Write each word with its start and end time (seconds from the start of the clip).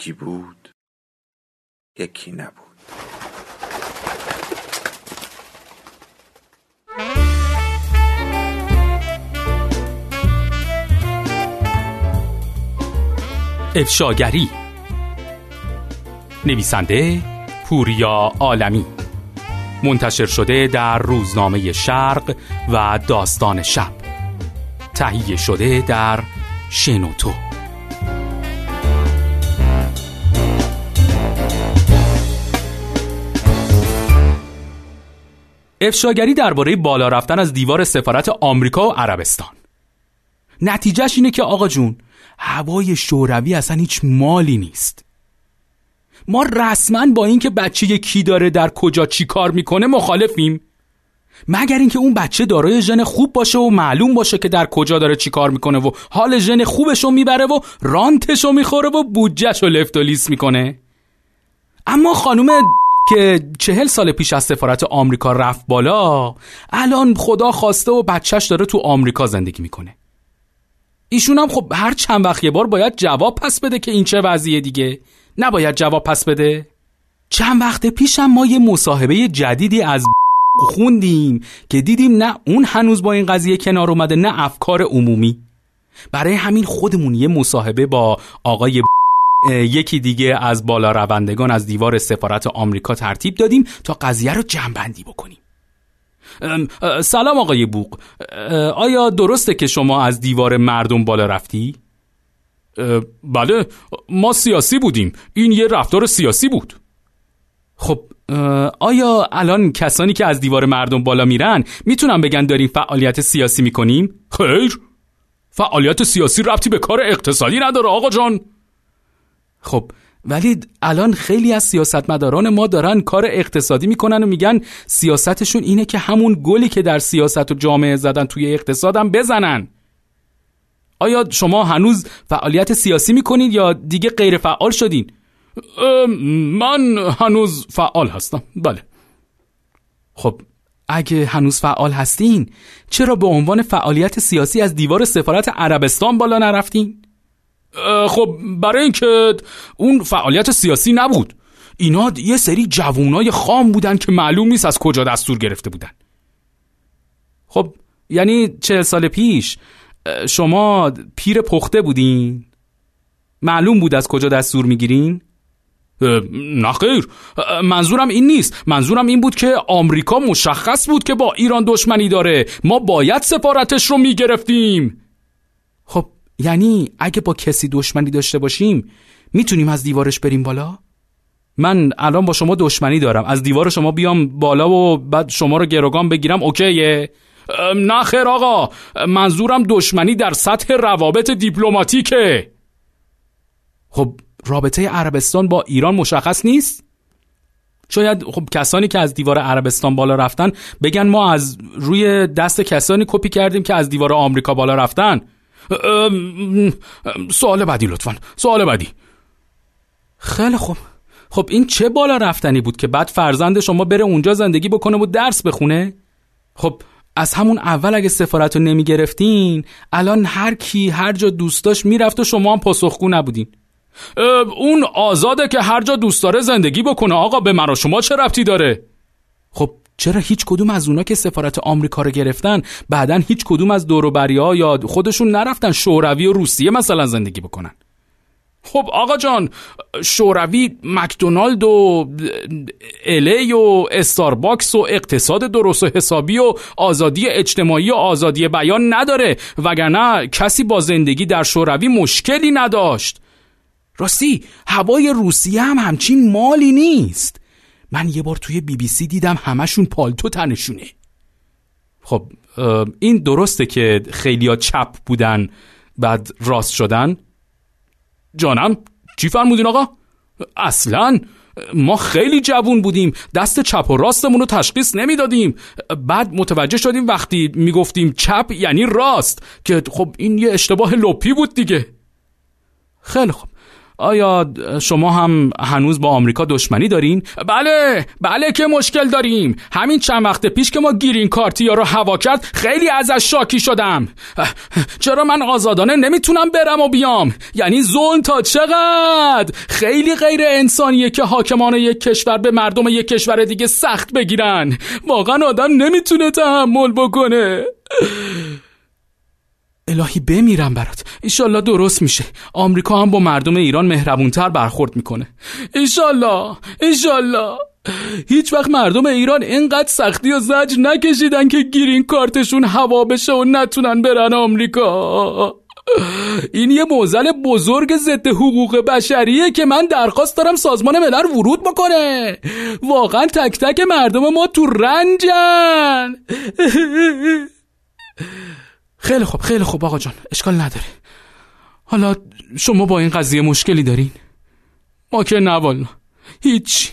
یکی 0.00 0.12
بود 0.12 0.70
یکی 1.98 2.32
نبود. 2.32 2.54
افشاگری 13.74 14.50
نویسنده 16.46 17.22
پوریا 17.66 18.32
عالمی. 18.40 18.86
منتشر 19.82 20.26
شده 20.26 20.66
در 20.66 20.98
روزنامه 20.98 21.72
شرق 21.72 22.36
و 22.72 22.98
داستان 23.08 23.62
شب. 23.62 23.92
تهیه 24.94 25.36
شده 25.36 25.80
در 25.80 26.22
شنوتو. 26.70 27.49
افشاگری 35.80 36.34
درباره 36.34 36.76
بالا 36.76 37.08
رفتن 37.08 37.38
از 37.38 37.52
دیوار 37.52 37.84
سفارت 37.84 38.28
آمریکا 38.28 38.88
و 38.88 38.92
عربستان. 38.92 39.48
نتیجهش 40.62 41.16
اینه 41.16 41.30
که 41.30 41.42
آقا 41.42 41.68
جون 41.68 41.96
هوای 42.38 42.96
شوروی 42.96 43.54
اصلا 43.54 43.76
هیچ 43.76 44.00
مالی 44.02 44.58
نیست. 44.58 45.04
ما 46.28 46.42
رسما 46.42 47.06
با 47.14 47.24
اینکه 47.24 47.50
بچه 47.50 47.98
کی 47.98 48.22
داره 48.22 48.50
در 48.50 48.68
کجا 48.68 49.06
چی 49.06 49.24
کار 49.24 49.50
می‌کنه 49.50 49.86
مخالفیم. 49.86 50.60
مگر 51.48 51.78
اینکه 51.78 51.98
اون 51.98 52.14
بچه 52.14 52.46
دارای 52.46 52.82
ژن 52.82 53.04
خوب 53.04 53.32
باشه 53.32 53.58
و 53.58 53.70
معلوم 53.70 54.14
باشه 54.14 54.38
که 54.38 54.48
در 54.48 54.66
کجا 54.66 54.98
داره 54.98 55.16
چی 55.16 55.30
کار 55.30 55.50
می‌کنه 55.50 55.78
و 55.78 55.90
حال 56.10 56.38
ژن 56.38 56.64
خوبشو 56.64 57.10
می‌بره 57.10 57.46
و 57.46 57.60
رانتشو 57.82 58.52
می‌خوره 58.52 58.88
و 58.88 59.02
بودجهشو 59.02 59.66
لفت 59.66 59.96
و 59.96 60.00
لیس 60.00 60.30
می‌کنه. 60.30 60.78
اما 61.86 62.14
خانم 62.14 62.48
که 63.10 63.40
چهل 63.58 63.86
سال 63.86 64.12
پیش 64.12 64.32
از 64.32 64.44
سفارت 64.44 64.84
آمریکا 64.84 65.32
رفت 65.32 65.64
بالا 65.68 66.34
الان 66.72 67.14
خدا 67.14 67.52
خواسته 67.52 67.92
و 67.92 68.02
بچهش 68.02 68.46
داره 68.46 68.66
تو 68.66 68.78
آمریکا 68.78 69.26
زندگی 69.26 69.62
می‌کنه. 69.62 69.96
ایشون 71.08 71.38
هم 71.38 71.48
خب 71.48 71.72
هر 71.72 71.94
چند 71.94 72.24
وقت 72.24 72.44
یه 72.44 72.50
بار 72.50 72.66
باید 72.66 72.96
جواب 72.96 73.34
پس 73.34 73.60
بده 73.60 73.78
که 73.78 73.90
این 73.90 74.04
چه 74.04 74.20
وضعیه 74.20 74.60
دیگه. 74.60 75.00
نباید 75.38 75.74
جواب 75.74 76.04
پس 76.04 76.24
بده. 76.24 76.68
چند 77.30 77.60
وقت 77.60 77.86
پیشم 77.86 78.26
ما 78.26 78.46
یه 78.46 78.58
مصاحبه 78.58 79.28
جدیدی 79.28 79.82
از 79.82 80.04
خوندیم 80.74 81.40
که 81.68 81.82
دیدیم 81.82 82.16
نه 82.16 82.36
اون 82.46 82.64
هنوز 82.64 83.02
با 83.02 83.12
این 83.12 83.26
قضیه 83.26 83.56
کنار 83.56 83.90
اومده 83.90 84.16
نه 84.16 84.40
افکار 84.40 84.82
عمومی. 84.82 85.38
برای 86.12 86.34
همین 86.34 86.64
خودمون 86.64 87.14
یه 87.14 87.28
مصاحبه 87.28 87.86
با 87.86 88.16
آقای 88.44 88.82
یکی 89.48 90.00
دیگه 90.00 90.38
از 90.40 90.66
بالا 90.66 90.92
روندگان 90.92 91.50
از 91.50 91.66
دیوار 91.66 91.98
سفارت 91.98 92.46
آمریکا 92.46 92.94
ترتیب 92.94 93.34
دادیم 93.34 93.64
تا 93.84 93.94
قضیه 94.00 94.34
رو 94.34 94.42
جمعبندی 94.42 95.04
بکنیم. 95.04 95.38
سلام 97.02 97.38
آقای 97.38 97.66
بوق. 97.66 97.98
آیا 98.74 99.10
درسته 99.10 99.54
که 99.54 99.66
شما 99.66 100.04
از 100.04 100.20
دیوار 100.20 100.56
مردم 100.56 101.04
بالا 101.04 101.26
رفتی؟ 101.26 101.76
بله 103.24 103.66
ما 104.08 104.32
سیاسی 104.32 104.78
بودیم. 104.78 105.12
این 105.34 105.52
یه 105.52 105.66
رفتار 105.66 106.06
سیاسی 106.06 106.48
بود. 106.48 106.74
خب 107.76 108.00
آیا 108.80 109.28
الان 109.32 109.72
کسانی 109.72 110.12
که 110.12 110.26
از 110.26 110.40
دیوار 110.40 110.64
مردم 110.64 111.04
بالا 111.04 111.24
میرن 111.24 111.64
می‌تونن 111.86 112.20
بگن 112.20 112.46
داریم 112.46 112.68
فعالیت 112.68 113.20
سیاسی 113.20 113.62
می‌کنیم؟ 113.62 114.14
خیر. 114.30 114.80
فعالیت 115.50 116.02
سیاسی 116.02 116.42
ربطی 116.42 116.70
به 116.70 116.78
کار 116.78 117.00
اقتصادی 117.04 117.58
نداره 117.58 117.88
آقا 117.88 118.10
جان. 118.10 118.40
خب 119.60 119.90
ولی 120.24 120.60
الان 120.82 121.12
خیلی 121.12 121.52
از 121.52 121.64
سیاستمداران 121.64 122.48
ما 122.48 122.66
دارن 122.66 123.00
کار 123.00 123.24
اقتصادی 123.26 123.86
می‌کنن 123.86 124.22
و 124.22 124.26
میگن 124.26 124.60
سیاستشون 124.86 125.62
اینه 125.62 125.84
که 125.84 125.98
همون 125.98 126.40
گلی 126.42 126.68
که 126.68 126.82
در 126.82 126.98
سیاست 126.98 127.52
و 127.52 127.54
جامعه 127.54 127.96
زدن 127.96 128.24
توی 128.24 128.54
اقتصادم 128.54 129.10
بزنن 129.10 129.68
آیا 131.00 131.24
شما 131.30 131.64
هنوز 131.64 132.06
فعالیت 132.28 132.72
سیاسی 132.72 133.12
می‌کنید 133.12 133.52
یا 133.52 133.72
دیگه 133.72 134.10
غیر 134.10 134.38
فعال 134.38 134.70
شدین؟ 134.70 135.12
من 136.58 136.98
هنوز 137.18 137.66
فعال 137.70 138.08
هستم 138.08 138.42
بله 138.56 138.82
خب 140.14 140.40
اگه 140.88 141.26
هنوز 141.26 141.60
فعال 141.60 141.92
هستین 141.92 142.50
چرا 142.90 143.14
به 143.14 143.26
عنوان 143.26 143.62
فعالیت 143.62 144.20
سیاسی 144.20 144.60
از 144.60 144.74
دیوار 144.74 145.04
سفارت 145.04 145.48
عربستان 145.48 146.18
بالا 146.18 146.38
نرفتین؟ 146.38 147.02
خب 148.08 148.38
برای 148.60 148.82
اینکه 148.82 149.36
اون 149.76 150.02
فعالیت 150.02 150.50
سیاسی 150.50 150.92
نبود. 150.92 151.34
اینا 151.76 152.12
یه 152.16 152.36
سری 152.36 152.66
جوونای 152.66 153.30
خام 153.30 153.72
بودن 153.72 153.96
که 153.96 154.12
معلوم 154.12 154.48
نیست 154.48 154.64
از 154.64 154.78
کجا 154.78 155.04
دستور 155.04 155.38
گرفته 155.38 155.70
بودن. 155.70 155.90
خب 157.46 157.74
یعنی 158.08 158.48
چه 158.60 158.82
سال 158.82 159.08
پیش 159.08 159.58
شما 160.28 160.92
پیر 161.16 161.42
پخته 161.42 161.82
بودین؟ 161.82 162.44
معلوم 163.42 163.80
بود 163.80 163.94
از 163.94 164.08
کجا 164.08 164.28
دستور 164.28 164.64
می‌گیرین؟ 164.64 165.22
نه 166.32 166.72
خیر. 166.72 167.08
منظورم 167.64 168.08
این 168.08 168.26
نیست. 168.26 168.62
منظورم 168.66 169.06
این 169.06 169.20
بود 169.20 169.34
که 169.34 169.54
آمریکا 169.68 170.18
مشخص 170.18 170.88
بود 170.88 171.04
که 171.04 171.14
با 171.14 171.32
ایران 171.32 171.64
دشمنی 171.64 172.08
داره. 172.08 172.46
ما 172.64 172.78
باید 172.78 173.22
سفارتش 173.22 173.86
رو 173.86 173.98
می‌گرفتیم. 173.98 175.00
خب 175.84 176.10
یعنی 176.40 176.90
اگه 176.98 177.20
با 177.20 177.34
کسی 177.34 177.68
دشمنی 177.68 178.10
داشته 178.10 178.38
باشیم 178.38 178.90
می‌تونیم 179.32 179.68
از 179.68 179.82
دیوارش 179.82 180.20
بریم 180.20 180.42
بالا؟ 180.42 180.78
من 181.56 181.90
الان 181.98 182.24
با 182.24 182.32
شما 182.32 182.54
دشمنی 182.54 182.98
دارم 182.98 183.24
از 183.24 183.42
دیوار 183.42 183.70
شما 183.70 183.92
بیام 183.92 184.38
بالا 184.38 184.70
و 184.70 184.98
بعد 184.98 185.28
شما 185.28 185.56
رو 185.56 185.66
گروگان 185.66 186.08
بگیرم 186.08 186.42
اوکیه؟ 186.42 187.10
نه 187.76 188.02
خیر 188.02 188.28
آقا 188.28 188.68
منظورم 189.06 189.62
دشمنی 189.62 190.14
در 190.14 190.32
سطح 190.32 190.74
روابط 190.74 191.30
دیپلماتیکه 191.30 192.50
خب 193.88 194.14
رابطه 194.46 194.88
عربستان 194.88 195.48
با 195.48 195.62
ایران 195.62 195.94
مشخص 195.94 196.44
نیست؟ 196.44 196.84
شاید 197.88 198.24
خب 198.24 198.48
کسانی 198.52 198.88
که 198.88 198.98
از 198.98 199.14
دیوار 199.14 199.38
عربستان 199.38 199.96
بالا 199.96 200.14
رفتن 200.14 200.52
بگن 200.82 201.06
ما 201.08 201.32
از 201.32 201.58
روی 201.74 202.26
دست 202.26 202.60
کسانی 202.60 203.04
کپی 203.08 203.28
کردیم 203.28 203.62
که 203.62 203.74
از 203.74 203.88
دیوار 203.88 204.12
آمریکا 204.12 204.54
بالا 204.54 204.74
رفتن 204.74 205.20
سوال 207.30 207.64
بعدی 207.64 207.86
لطفا. 207.86 208.16
سوال 208.36 208.64
بعدی. 208.64 208.88
خیلی 210.18 210.56
خوب. 210.56 210.76
خب 211.30 211.46
این 211.50 211.66
چه 211.66 211.88
بالا 211.88 212.16
رفتنی 212.16 212.60
بود 212.60 212.76
که 212.76 212.86
بعد 212.86 213.08
فرزند 213.08 213.60
شما 213.60 213.84
بره 213.84 214.04
اونجا 214.04 214.34
زندگی 214.34 214.68
بکنه 214.68 214.98
و 214.98 215.06
درس 215.06 215.42
بخونه؟ 215.42 215.94
خب 216.54 216.82
از 217.16 217.34
همون 217.34 217.58
اول 217.58 217.94
اگه 217.94 218.08
سفارت 218.08 218.56
رو 218.56 218.62
نمی 218.62 218.84
گرفتین 218.84 219.64
الان 219.92 220.24
هر 220.24 220.54
کی 220.54 220.88
هر 220.88 221.12
جا 221.12 221.30
دوست 221.30 221.64
داشت 221.64 221.86
می‌رفت 221.86 222.20
و 222.20 222.24
شما 222.24 222.52
هم 222.52 222.60
پاسخگو 222.60 223.08
نبودین. 223.08 223.46
اون 224.56 224.84
آزاده 224.94 225.48
که 225.48 225.60
هر 225.60 225.82
جا 225.82 225.96
دوست 225.96 226.22
داره 226.22 226.40
زندگی 226.40 226.82
بکنه. 226.82 227.14
آقا 227.14 227.40
به 227.40 227.52
و 227.52 227.74
شما 227.74 228.00
چه 228.00 228.16
ربطی 228.16 228.44
داره؟ 228.44 228.82
خب 229.50 229.74
چرا 230.00 230.20
هیچ 230.20 230.44
کدوم 230.46 230.70
از 230.70 230.88
اونا 230.88 231.02
که 231.02 231.14
سفارت 231.14 231.58
آمریکا 231.58 232.02
رو 232.02 232.10
گرفتن 232.10 232.62
بعدا 232.88 233.22
هیچ 233.28 233.44
کدوم 233.44 233.70
از 233.70 233.86
ها 233.90 234.56
یا 234.56 234.78
خودشون 234.84 235.30
نرفتن 235.30 235.72
شوروی 235.72 236.26
و 236.26 236.32
روسیه 236.32 236.70
مثلا 236.70 237.06
زندگی 237.06 237.40
بکنن؟ 237.40 237.70
خب 238.62 238.86
آقا 238.92 239.16
جان 239.16 239.48
شوروی 240.04 240.76
مکدونالد 240.82 241.64
و 241.64 242.08
الی 243.06 243.52
و 243.52 243.84
استارباکس 243.90 244.74
و 244.74 244.86
اقتصاد 244.88 245.52
درست 245.52 245.82
و 245.82 245.90
حسابی 245.94 246.38
و 246.38 246.54
آزادی 246.76 247.28
اجتماعی 247.28 247.90
و 247.90 247.94
آزادی 247.94 248.48
بیان 248.48 248.94
نداره 248.94 249.36
وگرنه 249.58 250.28
کسی 250.28 250.64
با 250.64 250.80
زندگی 250.80 251.26
در 251.26 251.42
شوروی 251.42 251.88
مشکلی 251.88 252.50
نداشت. 252.50 253.20
راستی 253.96 254.44
هوای 254.66 255.12
روسیه 255.16 255.62
هم 255.62 255.78
همچین 255.78 256.32
مالی 256.32 256.72
نیست. 256.72 257.39
من 257.92 258.08
یه 258.08 258.22
بار 258.22 258.36
توی 258.36 258.60
بی 258.60 258.76
بی 258.76 258.88
سی 258.88 259.06
دیدم 259.06 259.38
همشون 259.42 259.86
پالتو 259.86 260.28
تنشونه. 260.28 260.86
خب 262.02 262.32
این 262.98 263.18
درسته 263.18 263.66
که 263.66 264.02
خیلیا 264.10 264.56
چپ 264.56 264.96
بودن 265.06 265.48
بعد 265.98 266.28
راست 266.40 266.72
شدن. 266.72 267.16
جانم 268.36 268.76
چی 269.18 269.28
فرمودین 269.28 269.66
آقا؟ 269.66 269.88
اصلا 270.56 271.18
ما 271.74 271.96
خیلی 271.96 272.40
جوون 272.40 272.82
بودیم. 272.82 273.12
دست 273.34 273.60
چپ 273.60 273.90
و 273.90 273.96
راستمون 273.96 274.40
رو 274.40 274.46
تشخیص 274.46 274.96
نمی‌دادیم. 274.96 275.54
بعد 276.06 276.34
متوجه 276.34 276.76
شدیم 276.76 277.06
وقتی 277.06 277.50
می‌گفتیم 277.54 278.12
چپ 278.12 278.50
یعنی 278.50 278.86
راست 278.86 279.42
که 279.64 279.82
خب 279.90 280.14
این 280.18 280.38
یه 280.38 280.52
اشتباه 280.52 280.94
لپی 280.94 281.34
بود 281.34 281.54
دیگه. 281.54 281.86
خیلی 283.00 283.32
خوب. 283.32 283.49
آیا 284.00 284.52
شما 284.82 285.10
هم 285.10 285.50
هنوز 285.60 286.00
با 286.00 286.08
آمریکا 286.08 286.44
دشمنی 286.44 286.88
دارین؟ 286.88 287.22
بله 287.48 288.06
بله 288.20 288.52
که 288.52 288.66
مشکل 288.66 289.08
داریم. 289.08 289.56
همین 289.72 289.98
چند 289.98 290.24
وقت 290.24 290.46
پیش 290.46 290.70
که 290.70 290.80
ما 290.80 290.92
گیرین 290.92 291.28
کارتیا 291.28 291.74
رو 291.74 291.84
هوا 291.84 292.16
کرد 292.16 292.44
خیلی 292.54 292.90
ازش 292.90 293.30
شاکی 293.30 293.60
شدم. 293.60 294.08
چرا 295.00 295.24
من 295.24 295.42
آزادانه 295.42 295.96
نمی‌تونم 295.96 296.50
برم 296.50 296.80
و 296.80 296.88
بیام؟ 296.88 297.34
یعنی 297.54 297.82
ظلم 297.82 298.20
تا 298.22 298.42
چقدر؟ 298.42 299.54
خیلی 299.68 300.14
غیر 300.14 300.40
انسانیه 300.44 301.10
که 301.10 301.22
حاکمان 301.22 301.74
یک 301.74 302.00
کشور 302.00 302.38
به 302.38 302.50
مردم 302.50 302.88
یک 302.88 303.08
کشور 303.08 303.44
دیگه 303.44 303.66
سخت 303.66 304.12
بگیرن. 304.12 304.78
واقعا 305.06 305.46
آدم 305.46 305.72
نمی‌تونه 305.72 306.30
تحمل 306.30 306.92
بکنه. 306.92 307.64
الهی 309.90 310.20
بمیرم 310.20 310.74
برات. 310.74 311.04
ایشالله 311.22 311.60
درست 311.60 312.02
میشه. 312.02 312.24
آمریکا 312.54 313.02
هم 313.02 313.10
با 313.10 313.18
مردم 313.18 313.56
ایران 313.56 313.86
مهربونتر 313.86 314.48
برخورد 314.48 314.96
می‌کنه. 314.96 315.28
ایشالله 315.74 316.56
ایشالله 316.80 317.58
هیچ 318.28 318.52
وقت 318.52 318.70
مردم 318.70 319.06
ایران 319.06 319.42
اینقدر 319.42 319.88
سختی 319.88 320.32
و 320.32 320.40
زجر 320.40 320.78
نکشیدن 320.78 321.48
که 321.48 321.62
گیرین 321.62 322.02
کارتشون 322.02 322.64
هوا 322.64 323.04
بشه 323.04 323.32
و 323.32 323.44
نتونن 323.44 324.02
برن 324.02 324.34
آمریکا. 324.34 325.54
این 326.54 326.70
یه 326.70 326.84
موزل 326.90 327.32
بزرگ 327.44 327.96
ضد 327.96 328.26
حقوق 328.26 328.84
بشریه 328.88 329.50
که 329.50 329.64
من 329.64 329.86
درخواست 329.86 330.36
دارم 330.36 330.56
سازمان 330.56 330.98
ملل 330.98 331.24
ورود 331.36 331.62
بکنه. 331.62 332.38
واقعا 332.82 333.26
تک 333.26 333.58
تک 333.58 333.80
مردم 333.80 334.28
ما 334.34 334.46
تو 334.46 334.66
رنجن. 334.66 336.14
خیلی 339.00 339.24
خوب 339.24 339.40
خیلی 339.40 339.64
خوب 339.64 339.84
آقا 339.84 339.98
جان. 339.98 340.14
اشکال 340.32 340.54
نداره. 340.54 340.86
حالا 341.84 342.14
شما 342.56 342.86
با 342.86 342.98
این 342.98 343.08
قضیه 343.08 343.40
مشکلی 343.42 343.82
دارین؟ 343.82 344.10
ما 345.12 345.24
که 345.24 345.40
نه 345.40 345.88
هیچ. 346.42 346.92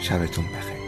شبتون 0.00 0.44
بخیر. 0.44 0.79